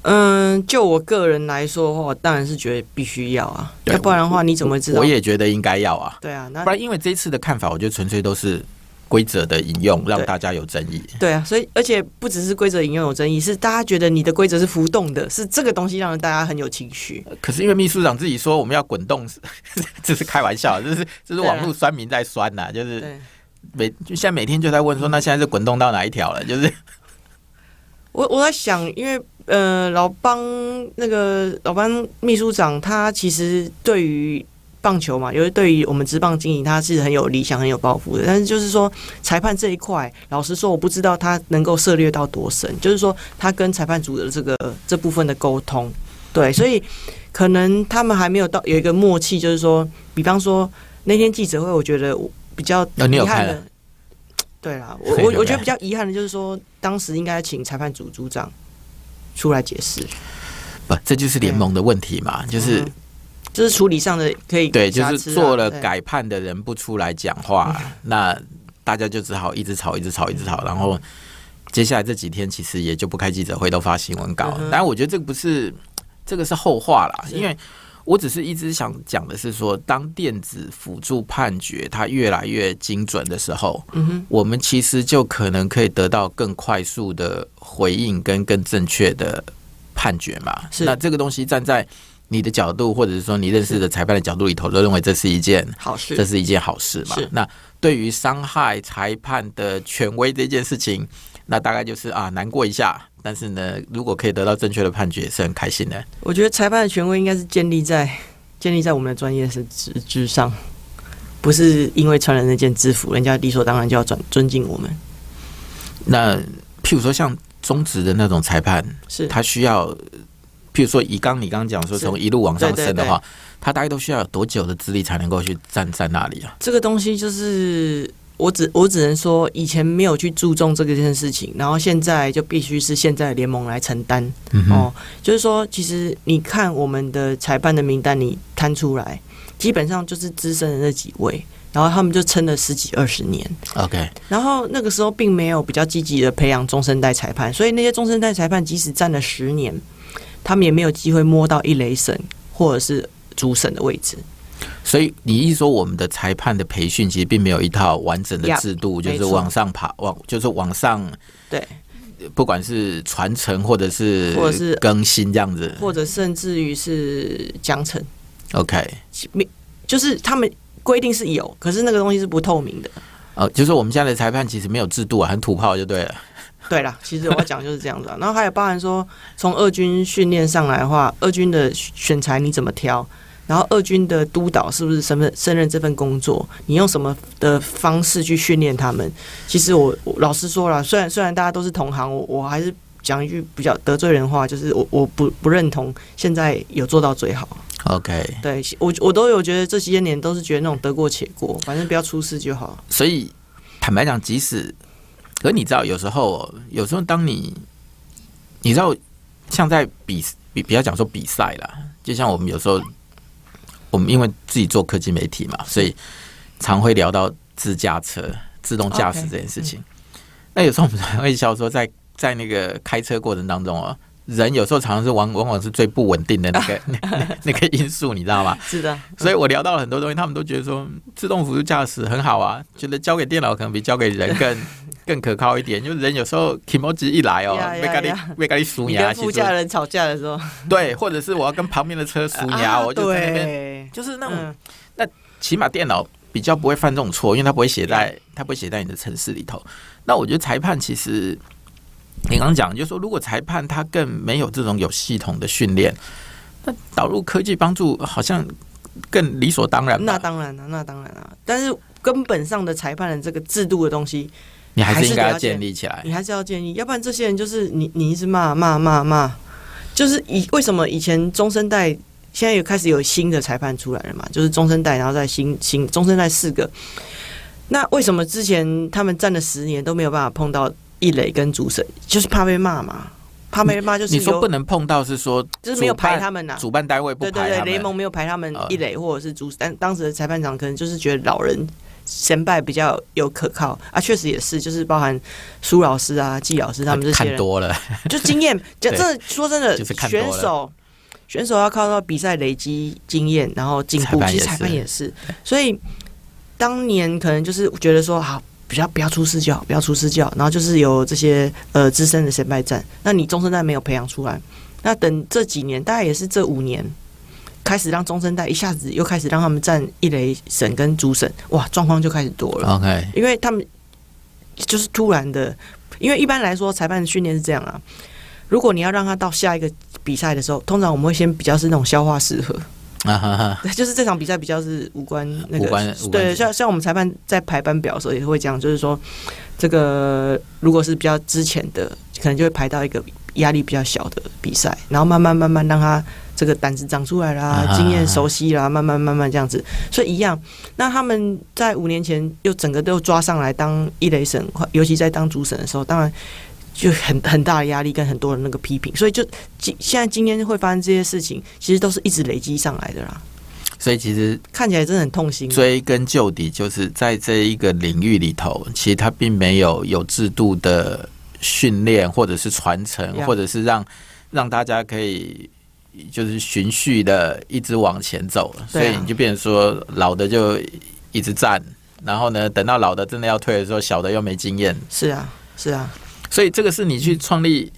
[0.09, 5.01] 嗯，就我个人来说的话，我当然是觉得必须要啊，要不然的话你怎么知道？
[5.01, 6.17] 我也觉得应该要啊。
[6.21, 8.63] 对啊，那不然因为这一次的看法，我觉得纯粹都是
[9.09, 11.03] 规则的引用，让大家有争议。
[11.19, 17.25] 对啊，所以而且不只是规则引用有争议，是大家觉得你的规则是浮动的，是这个东西让大家很有情绪。
[17.41, 19.27] 可是因为秘书长自己说我们要滚动，
[20.01, 23.19] 这是开玩笑， 这是这是网络酸民在酸呐，就是
[23.73, 26.41] 每就现在每天就在问说，那现在是滚动到哪一条了？
[26.45, 26.71] 就是
[28.13, 29.21] 我我在想，因为。
[29.47, 30.37] 呃，老邦
[30.95, 34.45] 那个老邦秘书长，他其实对于
[34.81, 38.23] 棒球嘛，因为对于我们职棒经营，他是很有理想、很有抱负的。
[38.25, 42.69] 但是就是说，裁判这一块，老实说，我不知道他能够涉猎到多深。
[42.81, 45.89] 就是说，他跟裁判组的这个这部分的沟通，
[46.33, 46.83] 对，所以
[47.31, 49.39] 可能他们还没有到有一个默契。
[49.39, 50.69] 就是说，比方说
[51.05, 52.13] 那天记者会，我觉得
[52.53, 53.63] 比较遗憾的，
[54.59, 58.51] 对啦，我 我我觉得比较遗憾的就是说，当时应该请裁判组组长。
[59.37, 60.01] 出来解释，
[60.87, 62.83] 不，这就是联盟的问题嘛，就是
[63.53, 68.35] 就是处理上的可以对，就是做了改判的人不出来讲话，那
[68.83, 70.99] 大家就只好一直吵，一直吵，一直吵，然后
[71.71, 74.51] 接下来这几天其实也就不开记者会，都发新闻稿。
[74.51, 75.73] 当然，我觉得这个不是
[76.25, 77.55] 这个是后话啦，因为
[78.07, 87.47] 我只是一直想讲的是说，当电子辅助判决它越来越精准的时候，嗯哼，我们其实就可能可以得到更快速的。
[87.69, 89.43] 回应跟更正确的
[89.93, 91.85] 判决嘛，是那这个东西站在
[92.29, 97.15] 你的角度，或者是说你认识的裁判的角度里头，都认为这是一件好事，这是一件好事嘛。
[97.17, 97.47] 是那
[97.81, 101.05] 对于伤害裁判的权威这件事情，
[101.45, 106.03] 那大概就是啊难过一下，但是呢，如果可以得到正确的判决，是很开心的。
[106.21, 108.09] 我觉得裁判的权威应该是建立在
[108.59, 110.53] 建立在我们的专业是之之上，
[111.41, 114.89] 不是因为穿了那件制服，人家理所当然就要尊尊敬我们。
[116.05, 116.35] 那
[116.83, 117.37] 譬如说像。
[117.59, 119.93] 中职的那种裁判，是他需要，
[120.73, 123.21] 譬如说以刚你刚刚讲说从一路往上升的话，
[123.59, 126.55] 他大概都需要有多久的资历才能够去站在那里啊？
[126.61, 134.23] 这个东西就是我只我只能说，以前没有去注重这个件事情，然后现在就必须是现在联盟来承担。
[134.51, 139.19] 嗯、哦，就是说，其实你看我们的裁判的名单，你摊出来，
[139.57, 141.43] 基本上就是资深的那几位。
[141.73, 143.45] 然后他们就撑了十几二十年
[143.75, 144.09] ，OK。
[144.29, 149.71] 然后那个时候并没有比较积极的培养中生代裁判，所以那些中生代裁判即使站了十年，
[150.43, 152.19] 他们也没有机会摸到一雷神
[152.51, 154.17] 或者是主审的位置。
[154.87, 161.05] 所以你一说我们的裁判的培训其实并没有一套完整的制度，就是往上爬，往就是往上，
[161.49, 161.61] 对，
[162.33, 168.01] 不管是传承或者是或者是更新这样子，或者甚至于是奖惩
[168.53, 168.89] ，OK，
[169.33, 169.47] 没
[169.85, 170.49] 就是他们。
[170.87, 172.89] 规定是有，可是那个东西是不透明的。
[173.35, 176.15] 呃，就是我们现在的裁判其实没有制度啊，很土炮就对了。
[176.69, 178.15] 对啦，其实我讲就是这样子啊。
[178.21, 183.05] 然后还有包含说，从二军训练上来的话，二军的选材你怎么挑？
[183.47, 186.47] 然后二军的督导是不是身份胜任这份工作？
[186.67, 189.11] 你用什么的方式去训练他们？
[189.47, 197.47] 其实我，我老实说了，虽然虽然大家都是同行，我我还是讲一句比较得罪人的话，就是我我不不认同现在有做到最好。
[197.85, 202.83] OK，对我我都有觉得这些年都是觉得那种得过且过，反正不要出事就好。
[202.89, 203.31] 所以
[203.79, 204.75] 坦白讲，即使
[205.41, 207.55] 可是你知道，有时候有时候当你
[208.63, 208.93] 你知道，
[209.49, 211.69] 像在比比比较讲说比赛啦，
[212.03, 212.81] 就像我们有时候
[213.89, 215.95] 我们因为自己做科技媒体嘛，所以
[216.59, 218.23] 常会聊到自驾车、
[218.61, 219.79] 自动驾驶这件事情。
[219.79, 220.19] Okay, 嗯、
[220.55, 223.95] 那有时候我们还会笑说，在在那个开车过程当中啊。
[224.27, 228.57] 人有时候常常是往往往是最不稳定的那个、 啊、那那个因素，你知道吗？
[228.61, 234.57] 是的，嗯、所以我聊到了很多东西，他们都觉得说自动辅助驾驶很好啊，觉得交给电脑可能比交给人更
[235.07, 235.81] 更可靠一点。
[235.81, 244.55] 因为人有时候 kimochi 一来哦，被咖喱被咖喱数牙，跟副驾人吵架的时候，对，或者是我要跟旁边的车数牙， 啊、我就在那边，就是那种，嗯、
[244.95, 245.07] 那
[245.39, 249.61] 起码电脑比较不会犯这种错，因为它不会写在它不会写在你的城市里头。
[250.05, 251.37] 那我觉得裁判其实。
[252.31, 255.95] 你刚刚讲，就是说如果裁判他更没有这种有系统的训练，
[256.65, 258.45] 那导入科技帮助好像
[259.11, 260.03] 更理所当然。
[260.03, 261.37] 那当然了，那当然了。
[261.45, 264.29] 但是根本上的裁判的这个制度的东西，
[264.73, 266.01] 你还是应该要建立起来。
[266.03, 269.31] 你还是要建立，要不然这些人就是你，你一直骂骂骂骂，
[269.93, 271.95] 就是以为什么以前中生代
[272.37, 274.23] 现在有开始有新的裁判出来了嘛？
[274.31, 276.69] 就是中生代，然后再新新中生代四个。
[277.69, 281.83] 那为什么之前他们站了十年都没有办法碰到一垒跟主审？
[282.05, 283.07] 就是怕被骂嘛，
[283.49, 291.57] 怕被骂就是你说不能碰到，是说就是没有排他们呐、啊，主办单位不排他们，对对对，联盟没有排他们一垒或者是主，但当时的裁判长可能就是觉得老人
[292.05, 295.19] 先辈比较有可靠啊，确实也是，就是包含
[295.63, 297.75] 苏老师啊、季老师他们这些人看多了，
[298.07, 299.75] 就经验，就 真的说真的，
[300.07, 300.71] 选手
[301.27, 305.13] 选手要靠到比赛累积经验，然后进步，其实裁判也是，
[305.43, 305.79] 所以。
[306.59, 314.41] 当年可能就是觉得说好，比较不要出事教，不要出事教，然后就是有这些呃资深的先辈战，那你中生代没有培养出来，
[314.81, 316.83] 那等这几年大概也是这五年
[317.63, 322.75] 开始让中生代一下子又开始让他们站一垒审跟主审，哇，状况就开始多了。
[322.75, 323.63] OK，因为他们
[324.55, 325.55] 就是突然的，
[325.99, 327.79] 因为一般来说裁判训练是这样啊，
[328.47, 329.71] 如果你要让他到下一个
[330.07, 332.55] 比赛的时候，通常我们会先比较是那种消化适合。
[333.03, 333.69] 啊哈哈！
[333.75, 338.99] 就是这场比赛比较是无关那个，对，像像我们裁判在排班表的时候也会这样，就是说
[339.55, 341.87] 这个如果是比较之前的，
[342.21, 343.01] 可能就会排到一个
[343.35, 346.03] 压力比较小的比赛，然后慢慢慢慢让他
[346.35, 350.37] 这个胆子长出来啦，经验熟悉啦，慢慢慢慢这样子，所以一样。
[350.77, 356.11] 那他们在五年前又整个都抓上来当一雷神，尤其在当主审的时候，当然。
[356.77, 359.25] 就很很大的压力跟很多人那个批评，所以就
[359.57, 363.19] 今现在今天会发生这些事情，其实都是一直累积上来的啦。
[363.79, 365.49] 所以其实看起来真的很痛心。
[365.49, 371.09] 追根究底，就是在这一个领域里头，其实它并没有有制度的
[371.41, 373.83] 训练，或者是传承，或者是让
[374.29, 375.49] 让大家可以
[376.11, 378.55] 就是循序的一直往前走。
[378.67, 380.59] 所以你就变成说，老的就
[381.11, 381.59] 一直站，
[382.03, 384.75] 然后呢，等到老的真的要退的时候，小的又没经验。
[384.91, 385.89] 是啊，是啊。
[386.29, 387.71] 所以这个是你去创立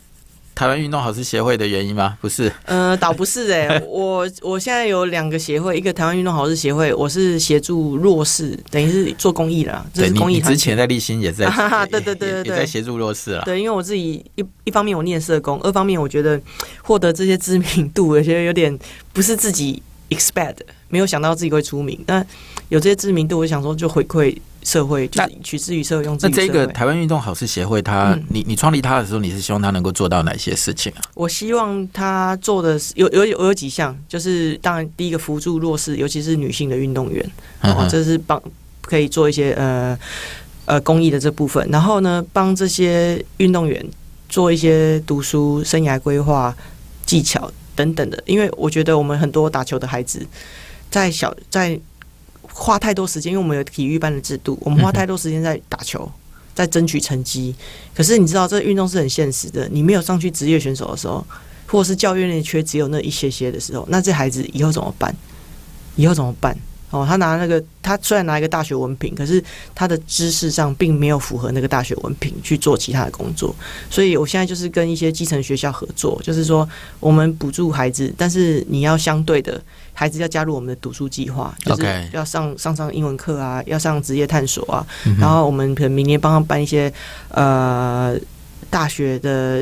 [0.55, 2.17] 台湾运动好事协会的原因吗？
[2.19, 10.41] 不是，呃，倒不是哎、欸， 我我现在有两个协会，一个台湾运动好事协会，我是协助弱势，等于是做公益的，这是公益。
[10.41, 11.45] 之前在立新也在，
[11.89, 13.43] 对对对对对，也在协助弱势了。
[13.45, 16.37] 对，因为我自己一一方面我念社工，二方面我觉得
[16.81, 18.77] 获得这些知名度，有些有点
[19.13, 20.57] 不是自己 expect，
[20.89, 22.25] 没有想到自己会出名，但
[22.67, 24.35] 有这些知名度，我想说就回馈。
[24.63, 26.47] 社会就是取之于社会，用之于社会。
[26.47, 31.01] 那这个台湾运动好事协会它，你你创立它的时候，你是希望它能够做到哪些事情啊？
[31.15, 37.23] 我希望它做的是有有有有几项，就是当然第一个辅助弱势，尤其是女性的运动员，
[37.61, 38.41] 哦、嗯，这是帮
[38.81, 39.97] 可以做一些呃
[40.65, 41.67] 呃公益的这部分。
[41.71, 43.83] 然后呢，帮这些运动员
[44.27, 46.55] 做一些读书、生涯规划、
[47.05, 48.21] 技巧等等的。
[48.25, 50.25] 因为我觉得我们很多打球的孩子
[50.91, 51.79] 在小在。
[52.59, 56.11] 花太多时间，因为我们有体育班的制度，我们花太多时间在打球，
[56.53, 57.55] 在争取成绩。
[57.95, 59.65] 可是你知道，这运动是很现实的。
[59.71, 61.25] 你没有上去职业选手的时候，
[61.67, 65.15] 或者是教练那缺只有那一些些的时候，那这孩子以后怎么办？
[65.95, 66.53] 以后怎么办？
[66.91, 69.41] 哦，他拿那个，他虽然拿一个大学文凭，可是
[69.73, 73.55] 他的知识上并没有符合那个大学文凭去做其他的工作。
[73.89, 76.67] 所以我现在就是跟一些基层学校合作，就是说
[76.99, 79.61] 我们补助孩子，但是你要相对的。
[79.99, 84.79] 孩子要加入我们的读书计划，就是要上上上英文课啊，要上职业探索啊。
[85.19, 86.89] 然后我们可能明年帮他办一些
[87.31, 88.17] 呃
[88.69, 89.61] 大学的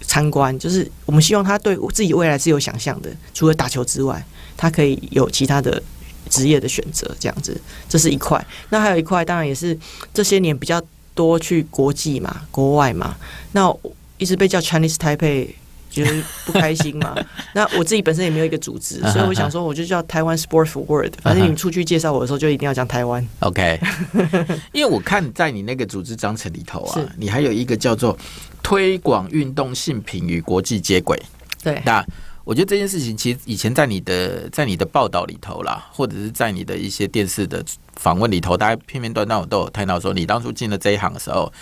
[0.00, 4.24] 参观，就是我们希望他对自己未来是有想象的，除了打球之外，
[4.56, 5.82] 他可以有其他的
[6.30, 8.42] 职业的选择，这样子，这是一块。
[8.70, 9.78] 那还有一块，当然也是
[10.14, 10.80] 这些年比较
[11.14, 13.14] 多去国际嘛，国外嘛，
[13.52, 13.70] 那
[14.16, 15.50] 一直被叫 Chinese Taipei。
[16.04, 17.14] 觉得不开心嘛？
[17.54, 21.12] 那我自己本身也没有一个组织， 所以我想说，我就叫台湾 Sport Forward。
[21.22, 23.26] 反正你们出去介绍我的时候，就一定要讲台湾。
[23.40, 23.80] OK，
[24.72, 28.16] 因为我看在你那个组织章程里头啊，你还有一个叫做
[28.62, 31.20] 推广运动性品与国际接轨。
[31.62, 32.04] 对，那
[32.44, 37.64] 我觉得这件事情其实以前在你的在你的报道里头啦，或者是在你的一些电视的
[37.96, 41.52] 访问里头，大家片片段段我都有谈到说，你当初进了这一行的时候，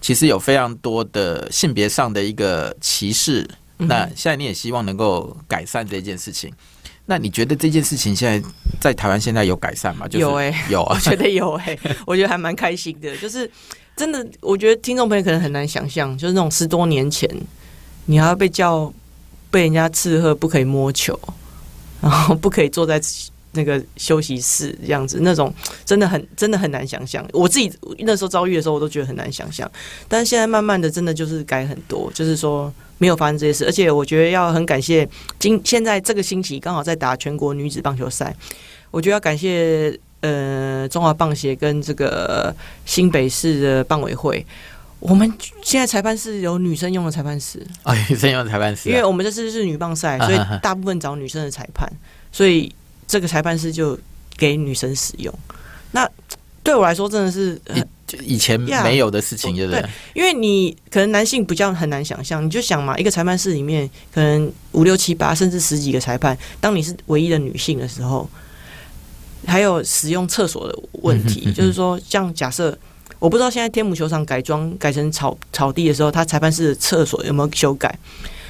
[0.00, 3.46] 其实有非常多的性别上的一个歧视。
[3.80, 6.52] 那现在你也希望能够改善这件事情，
[7.06, 8.48] 那你觉得这件事情现在
[8.80, 10.06] 在台湾现在有改善吗？
[10.06, 13.16] 就是、有哎、欸，有啊， 我觉得有哎、欸， 我觉得还蛮开心的。
[13.16, 13.50] 就是
[13.96, 17.28] 真的，我觉得听众朋友可能很难想象，就是那种十多年前，
[18.06, 18.92] 你还要被叫
[19.50, 21.18] 被人家斥喝不可以摸球，
[22.00, 23.00] 然后不可以坐在
[23.52, 25.52] 那个休息室这样子，那种
[25.84, 27.26] 真的很真的很难想象。
[27.32, 29.70] 我自己那时候遭遇的时候，我都觉得很难想象。
[30.08, 33.64] 但是现在慢慢的，真的就是改很多，就是说没有发生这些事。
[33.64, 35.08] 而且我觉得要很感谢
[35.38, 38.34] 今现在这个星期刚好在打全国女子棒球赛，
[38.90, 44.46] 我觉得要感谢呃中华棒协跟这个新北市的棒委会。
[45.00, 45.32] 我们
[45.62, 51.90] 现在裁判室有女生用的裁判室啊， 女生用的裁判室，因为我们这次是女棒赛，所以 大部分找女生的裁判，
[52.30, 52.70] 所以
[53.10, 53.98] 这个裁判室就
[54.36, 55.34] 给女生使用。
[55.90, 56.08] 那
[56.62, 57.60] 对我来说真的是
[58.22, 59.84] 以前没有的事情，对不对？
[60.14, 68.30] 因为你可能男性比较很难想象，你就想嘛，一个裁判室里面可能五六七八甚至十几个裁判，当你是唯一的女性的时候，
[69.44, 72.78] 还有使用厕所的问题，就是说，像假设。
[73.18, 77.94] 我不知道现在天母球场改装改成草草地的时候，他裁判室的厕所有没有修改？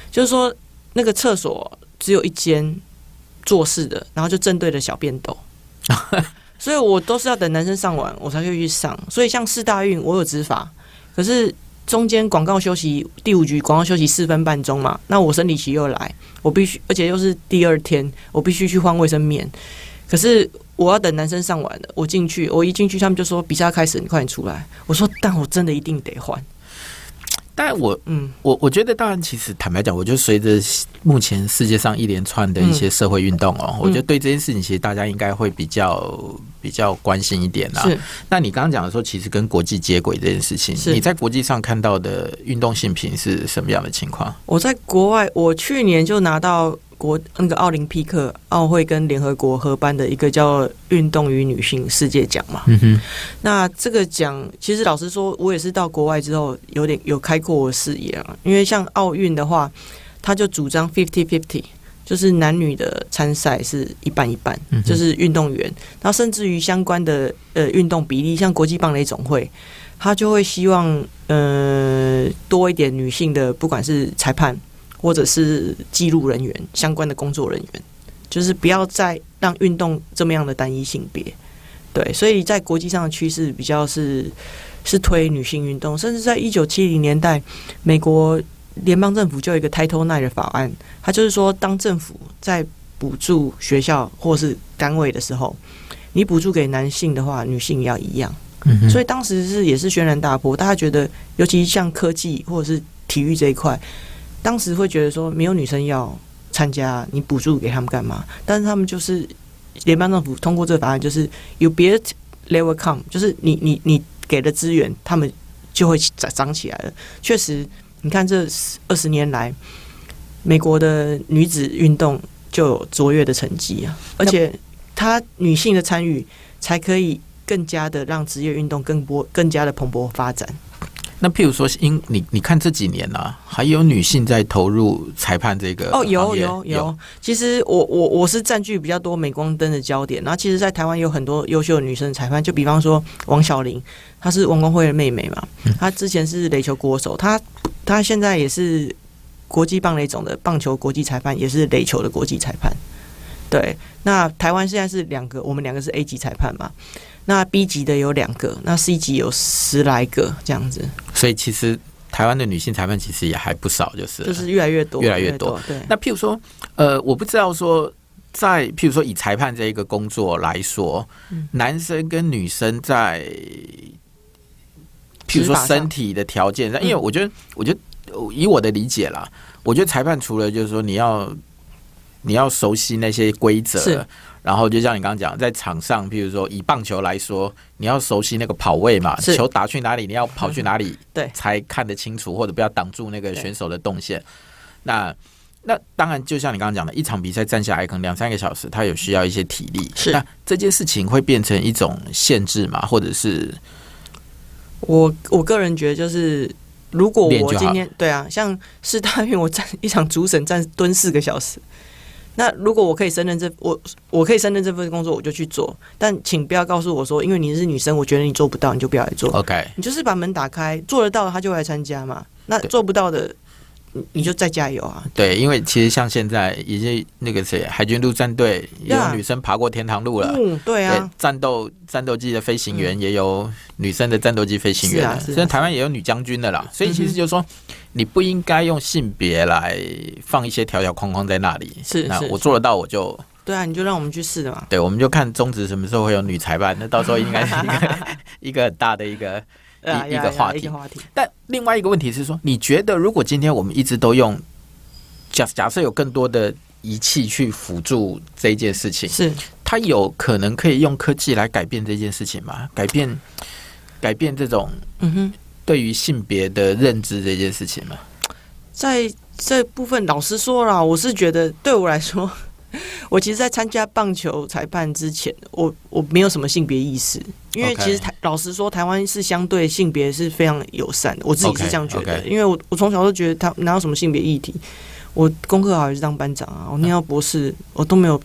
[0.09, 0.55] 就是说，
[0.93, 2.73] 那个厕所只有一间
[3.43, 5.35] 坐式的，然后就正对着小便斗，
[6.59, 8.97] 所以我都是要等男生上完，我才可以去上。
[9.09, 10.69] 所以像四大运，我有执法，
[11.15, 11.53] 可是
[11.85, 19.49] 中间广告休息第五局广告休息四分半钟嘛，那我生理期又来，我必须，而且又是第二天，我必须去换卫生棉，
[20.09, 20.49] 可是。
[20.77, 24.65] 我要等男生上完了，我进去，我一进去，他们就说比赛开始，你快点出来。
[24.87, 26.43] 我说，但我真的一定得换。
[27.63, 30.59] 但我，嗯，我我觉得，当然，其实坦白讲，我觉得随着
[31.03, 36.19] 目前世界上一连串的一些社会运动哦，嗯、我觉得对这件事情，其实大家应该会比较
[36.59, 37.83] 比较关心一点啦。
[37.83, 37.95] 是，
[38.27, 44.33] 那你刚刚讲的说，其实跟国际接轨这件事情，你在国际上看到的运动性品是什么样的情况？
[44.47, 46.75] 我在国外，我去年就拿到。
[47.01, 53.01] 国那个奥林匹克奥会跟联合国合办的一个叫“运动与女性世界奖”嘛，嗯哼，
[53.41, 58.37] 那这个奖其实老实说，我也是到国外之后有点有开阔我视野啊。
[58.43, 59.71] 因为像奥运的话，
[60.21, 61.63] 他就主张 fifty fifty，
[62.05, 65.63] 就是男女的参赛是一半一半，就是运动员，
[66.03, 69.49] 然后甚至于相关的呃运动比例，像国际棒垒总会，
[69.97, 74.55] 他就会希望呃多一点女性的，不管是裁判。
[75.01, 77.81] 或者是记录人员相关的工作人员，
[78.29, 81.25] 就是不要再让运动这么样的单一性别。
[81.91, 84.29] 对，所以在国际上的趋势比较是
[84.85, 87.41] 是推女性运动，甚至在一九七零年代，
[87.83, 88.39] 美国
[88.75, 92.63] 联邦政府就有一个 Title IX 的法案，它就是说，当政府在
[92.97, 95.53] 补助学校或是单位的时候，
[96.13, 98.33] 你补助给男性的话，女性也要一样。
[98.65, 98.89] 嗯。
[98.89, 103.77] 所以当时是也是轩然大波，大家觉得，尤其像科技或者是体育这一块。
[104.43, 106.17] 当时会觉得说没有女生要
[106.51, 108.25] 参加，你补助给他们干嘛？
[108.45, 109.27] 但是他们就是
[109.85, 112.03] 联邦政府通过这个法案，就是有别的
[112.49, 115.31] level come，就是你你你给的资源，他们
[115.73, 116.93] 就会涨涨起来了。
[117.21, 117.65] 确实，
[118.01, 118.45] 你看这
[118.87, 119.53] 二十年来，
[120.43, 122.19] 美国的女子运动
[122.51, 124.53] 就有卓越的成绩啊，而且
[124.95, 126.25] 她女性的参与
[126.59, 130.47] 才可以更加的让职业运动更波更加的蓬勃发展。
[131.23, 136.97] 那譬如说，因你你看这几年呢、啊，还有女性在投入裁判这个哦，有有有。
[137.21, 140.23] 其实我我我是占据比较多镁光灯的焦点。
[140.23, 143.79] 然后，其实，在台湾有很多优秀的女生裁判，就比方说王小玲，
[144.19, 145.47] 她是王光辉的妹妹嘛，
[145.79, 147.39] 她之前是垒球国手，她
[147.85, 148.93] 她现在也是
[149.47, 152.75] 国际棒垒总的棒球国际裁判，也是垒球的国际裁判。
[153.47, 156.71] 对，那台湾现在是两个，我们两个是 A 级裁判嘛。
[157.25, 160.87] 那 B 级的有两个，那 C 级有十来个这样子。
[161.13, 161.79] 所以其实
[162.11, 165.59] 台湾的女性裁判其实也还不少，就是就是越来越多，越来越多。
[165.67, 165.79] 对。
[165.87, 166.39] 那譬如说，
[166.75, 167.91] 呃，我不知道说，
[168.33, 173.23] 在譬如说以裁判这一个工作来说，嗯、男生跟女生在
[175.27, 177.79] 譬如说身体的条件上，因为我觉得，我觉得
[178.33, 179.29] 以我的理解啦，
[179.63, 181.31] 我觉得裁判除了就是说你要
[182.23, 184.05] 你要熟悉那些规则。
[184.43, 194.23] 然后就像你刚刚讲，在场上，譬如说以棒球来说，你要熟悉那个跑位嘛，球打去哪里，你要跑去哪里， 对，才看得清楚，或者不要挡住那个选手的动线。
[194.83, 195.13] 那
[195.63, 199.91] 那当然，就像你刚刚讲的，一场比赛站下来可能两三个小时，他有需要一些体力。
[199.93, 202.81] 是，那这件事情会变成一种限制嘛？
[202.81, 203.53] 或者是
[204.79, 206.49] 我我个人觉得，就是
[206.89, 211.61] 如果我今天对啊，像是大运，我站一场主审站蹲四个小时。
[212.41, 215.75] 那如果我可以胜任这我我可以胜任这份工作，我就去做。
[215.97, 219.29] 但请不要告诉我说，因为你是女生，我觉得你做不到，你就不要来做。
[219.31, 222.25] OK，你就是把门打开，做得到的他就来参加嘛。
[222.47, 223.33] 那做不到的。
[224.13, 225.03] 你就再加油啊！
[225.13, 230.33] 对，因为其实像现在已经那个谁，海军陆战队也有女生爬过天堂路了。
[230.37, 230.97] 嗯，对啊。
[230.97, 235.19] 对，战斗战斗机的飞行员也有女生的战斗机飞行员。
[235.19, 236.65] 现在台湾也有女将军的啦。
[236.71, 237.45] 所以其实就是说，
[237.93, 239.77] 你不应该用性别来
[240.21, 241.77] 放一些条条框框在那里。
[241.83, 244.65] 是，那我做得到，我就对啊，你就让我们去试的嘛。
[244.69, 248.07] 对，我们就看中职什么时候会有女裁判，那到时候应该是一个
[248.39, 249.43] 一个很大的一个
[250.07, 250.53] 一一个话
[250.87, 251.01] 题。
[251.13, 254.39] 但另外一个问题是说，你觉得如果今天我们一直都用
[255.31, 259.31] 假假设有更多的仪器去辅助这一件事情，是
[259.63, 262.69] 它有可能可以用科技来改变这件事情吗？
[262.73, 263.19] 改变
[263.99, 265.33] 改变这种嗯哼，
[265.65, 267.97] 对于性别的认知这件事情吗？
[268.71, 272.29] 在这部分，老实说啦，我是觉得对我来说。
[273.09, 277.21] 我其实，在参加棒球裁判之前，我我没有什么性别意识，
[277.53, 282.25] 因为其实台老实说，台湾是相对性别是非常友善的，我自己是这样觉得。
[282.25, 284.55] 因为我我从小都觉得他哪有什么性别议题，
[285.13, 288.21] 我功课好也是当班长啊，我念到博士，我都没有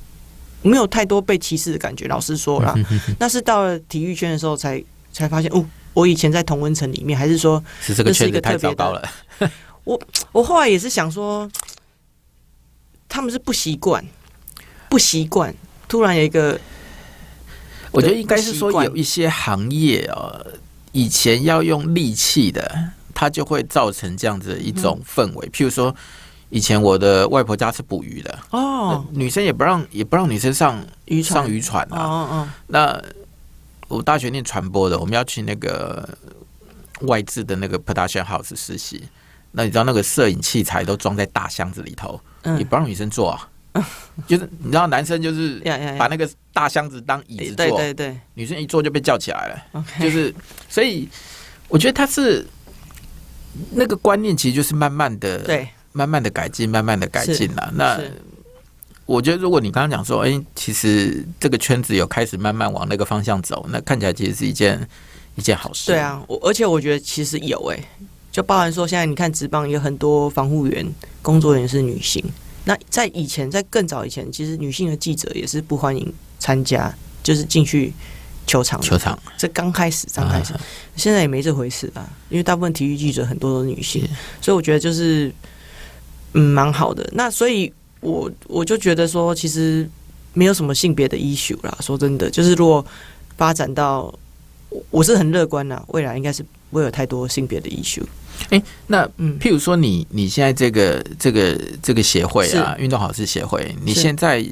[0.62, 2.07] 没有太多被歧视的感觉。
[2.07, 2.72] 老实说啦，
[3.18, 4.81] 那是到了体育圈的时候才
[5.12, 9.02] 才发现，哦，我以前在同温层里面，还是说是这个圈子太糟糕了。
[9.85, 9.98] 我
[10.30, 11.50] 我后来也是想说，
[13.09, 14.04] 他们是不习惯。
[14.90, 15.52] 不习惯，
[15.88, 16.61] 突然有一个，
[17.90, 20.46] 我觉得应该是说有一些行业哦，
[20.92, 25.48] 以前要用力气的，它就会造成这样子一种氛围。
[25.48, 25.94] 譬如说，
[26.50, 31.98] 以前我的外婆家是捕鱼的哦，女生也不让也不让女生上渔上渔船啊。
[31.98, 33.02] 哦哦，那
[33.88, 36.09] 我大学念传播的，我们要去那个
[37.03, 39.05] 外资的那个 production house 实习，
[39.53, 42.20] 那你知道那个摄影器材都装在大箱子里头，
[42.59, 43.49] 也不让女生坐啊。
[44.27, 45.61] 就是你知道，男生就是
[45.99, 49.85] 把那个大箱子当椅子坐，对对对，女生一坐就被叫起来了。
[50.01, 50.35] 就是，
[50.66, 51.07] 所以
[51.68, 52.46] 我觉得他是
[53.72, 57.70] 那个观念，其实就是慢慢的，对，慢慢的改进，慢慢的改进了。
[57.75, 58.01] 那
[59.07, 64.87] 我觉得，如果你刚刚讲说，哎，其实这个圈子有开始慢慢往那个方向走，那看起来其实是一件
[65.37, 65.92] 一件好事。
[65.92, 67.79] 对啊，我而且我觉得其实有哎，
[68.33, 70.85] 就包含说，现在你看职棒有很多防护员
[71.23, 72.23] 工作人员是女性。
[72.64, 76.92] 那在以前，在更早以前，其实女性的记者也是不欢迎参加，
[77.23, 77.92] 就是进去
[78.45, 78.81] 球场。
[78.81, 80.53] 球场这刚开始，刚开始，
[80.97, 82.11] 现在也没这回事吧？
[82.29, 84.03] 因为大部分体育记者很多都是女性，
[84.40, 85.33] 所以我觉得就是
[86.33, 87.09] 嗯，蛮好的。
[87.12, 87.73] 那所以
[88.07, 89.88] 我我就觉得说，其实
[90.33, 91.77] 没有什么性别的 issue 啦。
[91.81, 92.85] 说真的，就是如果
[93.37, 94.14] 发展到，
[94.69, 98.05] 我我是很乐观啦，未来应该是不会有太多性别的 issue。
[98.51, 99.05] 哎，那
[99.40, 104.47] 譬如说你你现在这个这个这个协会啊，运动好事协会，你现在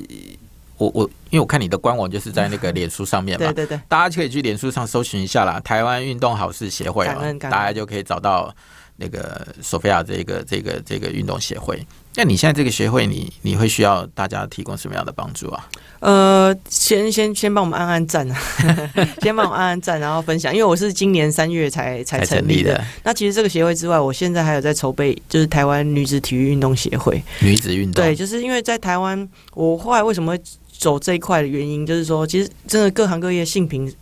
[0.79, 8.53] 我我因为我看你的官网就是在那个脸书上面嘛，对对对，大家可以去脸书上搜寻一下啦，台湾运动好事协会啊，大家就可以找到
[8.97, 11.85] 那个索菲亚这个这个这个运动协会。
[12.17, 15.69] 那你现在这个协会，你你会需要大家提供什么样的帮助啊？
[15.99, 18.41] 呃，先先先帮我们按按赞啊，
[19.21, 20.53] 先帮我按按赞，然后分享。
[20.55, 22.81] 因为我是今年三月才才成立的。
[23.03, 27.21] 那其实这个协会之外，我现在还有在筹备，就是台湾女子体育运动协会。
[27.41, 33.93] 女子运动对，就是因为在台湾，我后来为什么会走这一块的原因，就是说，其实真的各行各业性平，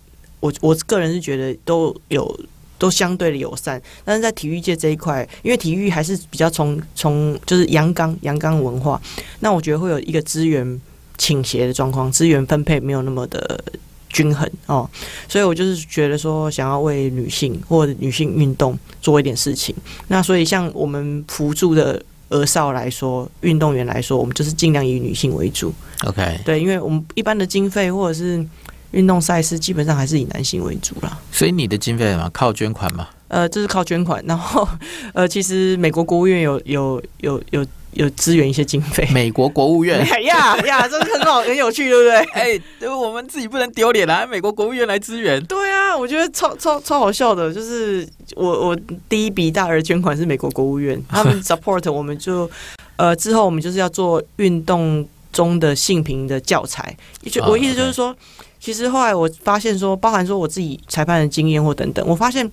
[0.41, 2.39] 我我个人是觉得都有。
[2.83, 9.01] 都相对的友善，但是在体育界这一块，因为体育还是比较从从就是阳刚阳刚文化，
[9.39, 10.81] 那我觉得会有一个资源
[11.17, 13.63] 倾斜的状况，资源分配没有那么的
[14.09, 14.91] 均衡哦，
[15.29, 19.73] 所以我就是觉得说，想要为女性或者女性运动做一点事情。
[20.09, 25.73] 那所以像我们辅助的儿少来说，运动员来说，我们就是尽量以女性为主。
[26.05, 28.45] OK，对，因为我们一般的经费或者是。
[28.93, 33.09] 运动赛事基本上还是以男性为主啦，所以你的经费什么靠捐款吗？
[33.29, 34.69] 呃，这是靠捐款，然后
[35.15, 39.09] 呃，其实美国国务院有有有有有支援一些经费。
[39.11, 42.17] 美国国务院 哎呀呀，这是很好很有趣，对不对？
[42.35, 45.43] 哎，对，我们自己不能丢脸啊，美国国务院来支援。
[45.47, 48.79] 对啊，我觉得超超超好笑的，就是我我
[49.09, 52.51] 第一笔大额捐款是美国国务院， 他们 support 我们就
[52.97, 56.95] 呃之后我们就是要做运动中的性平的教材，
[57.31, 58.09] 就我意思就是说。
[58.09, 58.19] Oh, okay.
[58.63, 62.49] 其实后来我发现说，包含说我自己裁判的经验或等等，我发现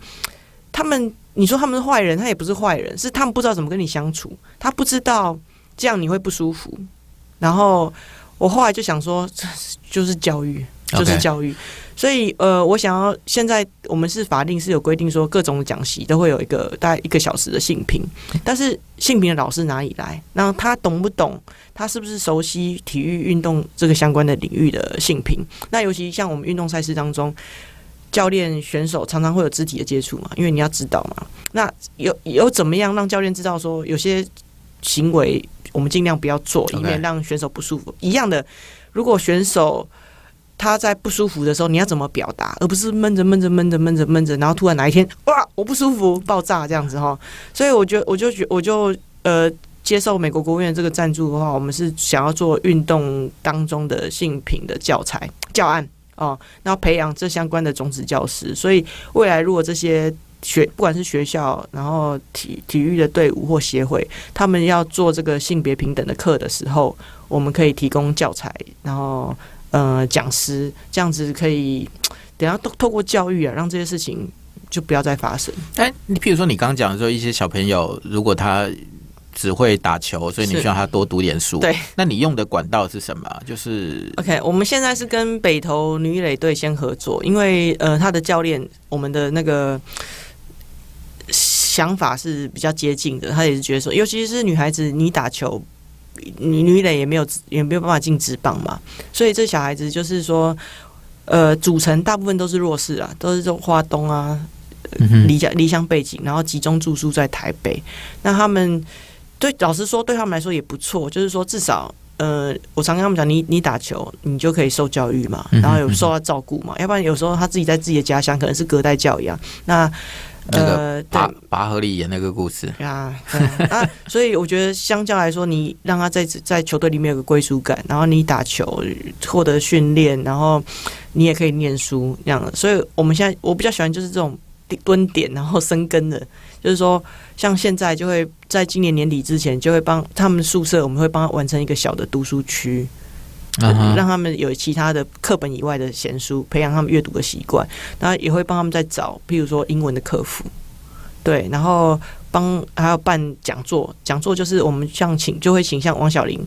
[0.71, 5.37] 他们，你说他们是坏人，他也不是坏人，是他们不知道怎么跟你相处，他不知道
[5.77, 6.75] 这样你会不舒服。
[7.37, 7.93] 然后
[8.39, 9.47] 我后来就想说，这
[9.87, 10.65] 就是教育。
[10.91, 11.53] 就是教育.
[11.95, 18.01] 所以呃，我想要现在我们是法定是有规定说，各种讲习都会有一个大概一个小时的性评，
[18.41, 20.21] 但是性评的老师哪里来？
[20.31, 21.37] 那他懂不懂？
[21.73, 25.45] 他是不是熟悉体育运动这个相关的领域的性评？
[25.71, 27.35] 那尤其像我们运动赛事当中，
[28.13, 31.27] 教练选手常常会有肢体的接触嘛，因为你要知道嘛。
[31.51, 34.25] 那有有怎么样让教练知道说，有些
[34.81, 35.43] 行为
[35.73, 37.93] 我们尽量不要做，以免让选手不舒服。
[37.99, 38.45] 一样的，
[38.93, 39.85] 如果选手。
[40.59, 47.17] 他在不舒服的时候，你要怎么表达，而不是闷着闷着闷着闷着闷着，然后突然哪一天哇，我不舒服，爆炸这样子哈。
[47.53, 48.93] 所以我觉得，我就觉，我就
[49.23, 49.49] 呃，
[49.81, 58.53] 接受美国国务院这个赞助的话，我们是想要做运动当中的性平的教材教案哦，然后培养这相关的种子教师。
[58.53, 66.95] 所以未来如果这些学不管是学校，然后体体育的队伍或协会，他们要做这个性别平等的课的时候，
[67.29, 68.53] 我们可以提供教材，
[68.83, 69.35] 然后
[69.71, 71.87] 呃讲师这样子可以，
[72.37, 74.27] 等下都透过教育啊，让这些事情
[74.69, 75.53] 就不要再发生。
[75.75, 78.69] 哎，你譬如说你刚刚讲的说，一些小朋友如果他
[79.33, 81.59] 只会打球，所以你需要他多读点书。
[81.59, 83.41] 对，那你用的管道是什么？
[83.45, 89.79] 就是 OK，我们现在是跟北投女垒队先合作，因为呃他的教练，我们的那个。
[91.31, 95.61] 想法是比较接近的，他也是觉得说，尤其是女孩子，你打球，
[96.37, 98.79] 女女垒也没有也没有办法进职棒嘛，
[99.11, 100.55] 所以这小孩子就是说，
[101.25, 104.39] 呃，组成大部分都是弱势啊，都是这种花东啊，
[105.27, 107.81] 离家离乡背景，然后集中住宿在台北，
[108.23, 108.83] 那他们
[109.37, 119.91] 对老实说，对他们来说也不错，就是说至少，呃，我常跟他们讲，你你打球，你就可以受教育嘛，然后有受到照顾嘛，要不然有时候他自己在自己的家乡可能是隔代教养，那。
[120.51, 123.13] 那个拔拔河里演那个故事啊，
[123.69, 128.83] 啊， 所以我觉得相较来说，你让他在在球队里面有个归属感，然后你打球
[129.25, 130.63] 获得训练，然后
[131.13, 132.51] 你也可以念书这样的。
[132.55, 134.37] 所以我们现在我比较喜欢就是这种
[134.83, 136.19] 蹲点然后生根的，
[136.63, 137.03] 就是说
[137.35, 142.87] 像现在就会在今年年底之前就会帮他们宿舍，我们会帮他完成一个小的读书区。
[143.59, 147.67] 让他们有其他的课本以外的闲书，培养他们阅读的习惯。
[147.99, 150.43] 然后也会帮他们再找，譬如说英文的客服，
[151.23, 151.99] 对，然后
[152.31, 153.93] 帮还要办讲座。
[154.03, 156.39] 讲座就是我们像请，就会请像王小玲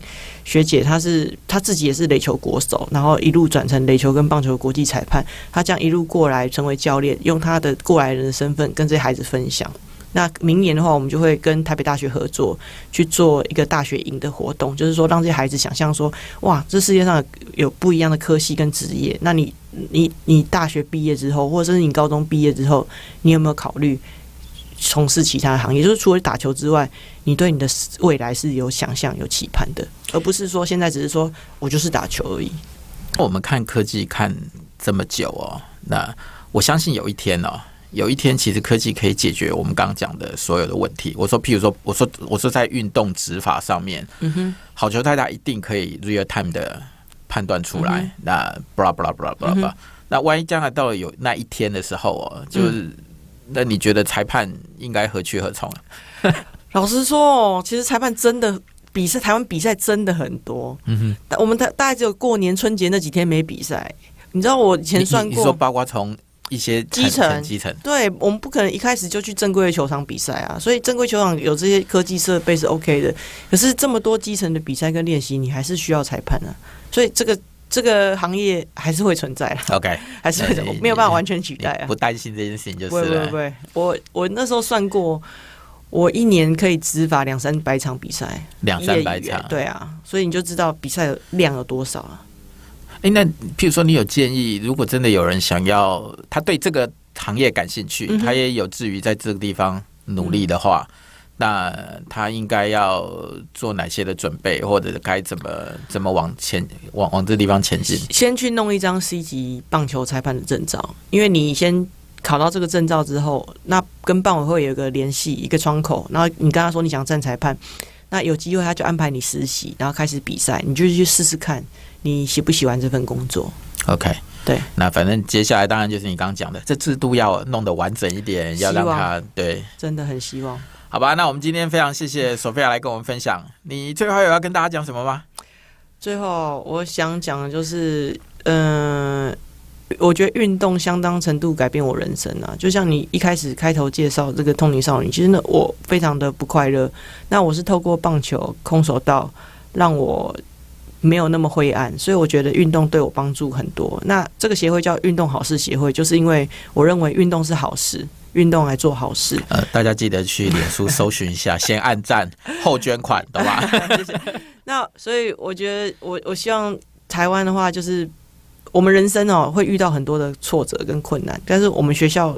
[0.43, 5.25] 学姐，她是她自己也是垒球国手，然后一路转成垒球跟棒球国际裁判。
[5.51, 9.69] 她这样一路过来成为教练，用她的过来人的身份跟这些孩子分享。
[10.13, 12.57] 那明年的话，我们就会跟台北大学合作
[12.91, 16.11] 去做一个大学营的活动，就是说让这些孩子想象说，
[16.41, 17.23] 哇，这世界上
[17.55, 19.17] 有不一样的科系跟职业。
[19.21, 19.53] 那你
[19.89, 22.87] 你你大学毕业之后，或者是你高中毕业之后，
[23.23, 23.99] 你有没有考虑
[24.77, 25.81] 从事其他的行业？
[25.81, 26.89] 就是除了打球之外，
[27.23, 27.67] 你对你的
[27.99, 32.51] 未来是有想象、有期盼的，而不是说现在只是说我就是打球而已。
[33.17, 34.35] 我们看科技看
[34.77, 36.15] 这么久哦，那
[36.51, 37.59] 我相信有一天哦。
[37.93, 41.13] 有一天，其实科技可以解决我们刚刚讲的所有的问题。
[41.15, 46.81] 我说，譬如说，我说，我说在运动执法上面，嗯哼，好球太大一定可以 real time 的
[47.29, 48.01] 判断出来。
[48.01, 49.71] 嗯、那 blah blah blah blah blah，
[50.09, 52.93] 那万一将来到了有那一天的时候哦，就是、嗯、
[53.49, 55.71] 那你觉得裁判应该何去何从？
[56.73, 58.59] 老实说哦，其实裁判真的
[58.91, 60.75] 比赛，台湾比赛真的很多。
[60.85, 63.93] 嗯哼，但我们大大概只有过年春节那几天没比赛。
[64.31, 66.17] 你知道我以前算过，你，你说包括从。
[66.53, 73.13] 一些基层，基层，对，我们不可能一开始就去正规的球场比赛啊，所以正规球场有这些科技设备是 OK 的。
[73.49, 76.53] 可是这么多基层的比赛跟练习，你还是需要裁判啊，
[76.91, 77.37] 所以这个
[77.69, 79.63] 这个行业还是会存在啊。
[79.71, 81.87] OK， 还是会没有办法完全取代啊。
[81.87, 85.19] 不担心这件事情就是不会不会不会，我我那时候算过，
[85.89, 92.21] 我一年可以执法两三百场比赛，两三百场，对啊，所以你就知道比赛量有多少啊。
[93.03, 93.23] 哎，那
[93.57, 100.95] 譬如说，你有建议，如果真的有人想要，他对这个行业感兴趣，嗯、他也有志于在这个地方努力的话，嗯、
[101.35, 103.05] 那他应该要
[103.53, 105.49] 做哪些的准备，或者该怎么
[105.89, 107.99] 怎么往前往往这地方前进？
[108.09, 111.85] 先去弄一张 C 级棒球裁判的证照，因为你先
[112.21, 117.57] 考到这个证照之后，那跟棒委会有一个联系一个窗口，然后你跟他说你想站裁判，
[118.11, 121.61] 那有机会他就安排你实习，然后开始比赛，你就去试试看。
[122.03, 123.51] 你喜不喜欢这份工作
[123.87, 124.13] ？OK，
[124.45, 130.57] 对，那反正接下来当然就是你刚刚讲的，这制度要弄得完整一点，要让他对，真的很希望。
[130.89, 133.43] 好吧，那我们今天非常谢谢索菲亚来跟我们分享。
[133.63, 135.23] 你最后有要跟大家讲什么吗？
[135.99, 142.55] 最后我想讲的就是，嗯、呃，我觉得运动相当程度改变我人生啊。
[142.59, 146.91] 就像你一开始开头介绍这个通灵少女，其实呢，我非常的不快乐。
[147.29, 149.29] 那我是透过棒球、空手道
[149.73, 150.35] 让我。
[151.05, 154.01] 没有那么灰暗，所以我觉得运动对我帮助很多。
[154.05, 159.37] 那这个协会叫运动好事协会，就是因为我认为运动是好事，运动来做好事。
[159.49, 162.31] 呃，大家记得去脸书搜寻一下，先按赞
[162.63, 163.61] 后捐款，懂吧？
[163.97, 164.13] 谢谢。
[164.63, 166.73] 那所以我觉得，我我希望
[167.09, 168.09] 台湾的话，就是
[168.71, 172.33] 我们人生哦会遇到很多的挫折跟困难，但是我们学校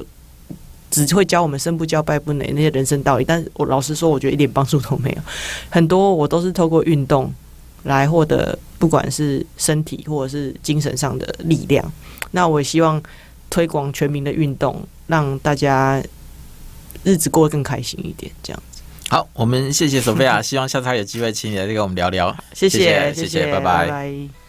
[0.90, 3.24] 只会教我们生不教败不馁那些人生道理。
[3.24, 5.22] 但是我老实说，我觉得一点帮助都没有。
[5.70, 7.32] 很多我都是透过运动。
[7.86, 11.90] 来获得不管是身体或者是精神上的力量，
[12.32, 13.02] 那我也希望
[13.48, 16.02] 推广全民的运动，让大家
[17.04, 18.82] 日子过得更开心一点，这样子。
[19.08, 22.36] 好，我们谢谢索菲亚，希望下次还有机会请你来跟我们聊聊。
[22.52, 23.46] 谢谢，谢谢。
[23.52, 24.45] 拜拜。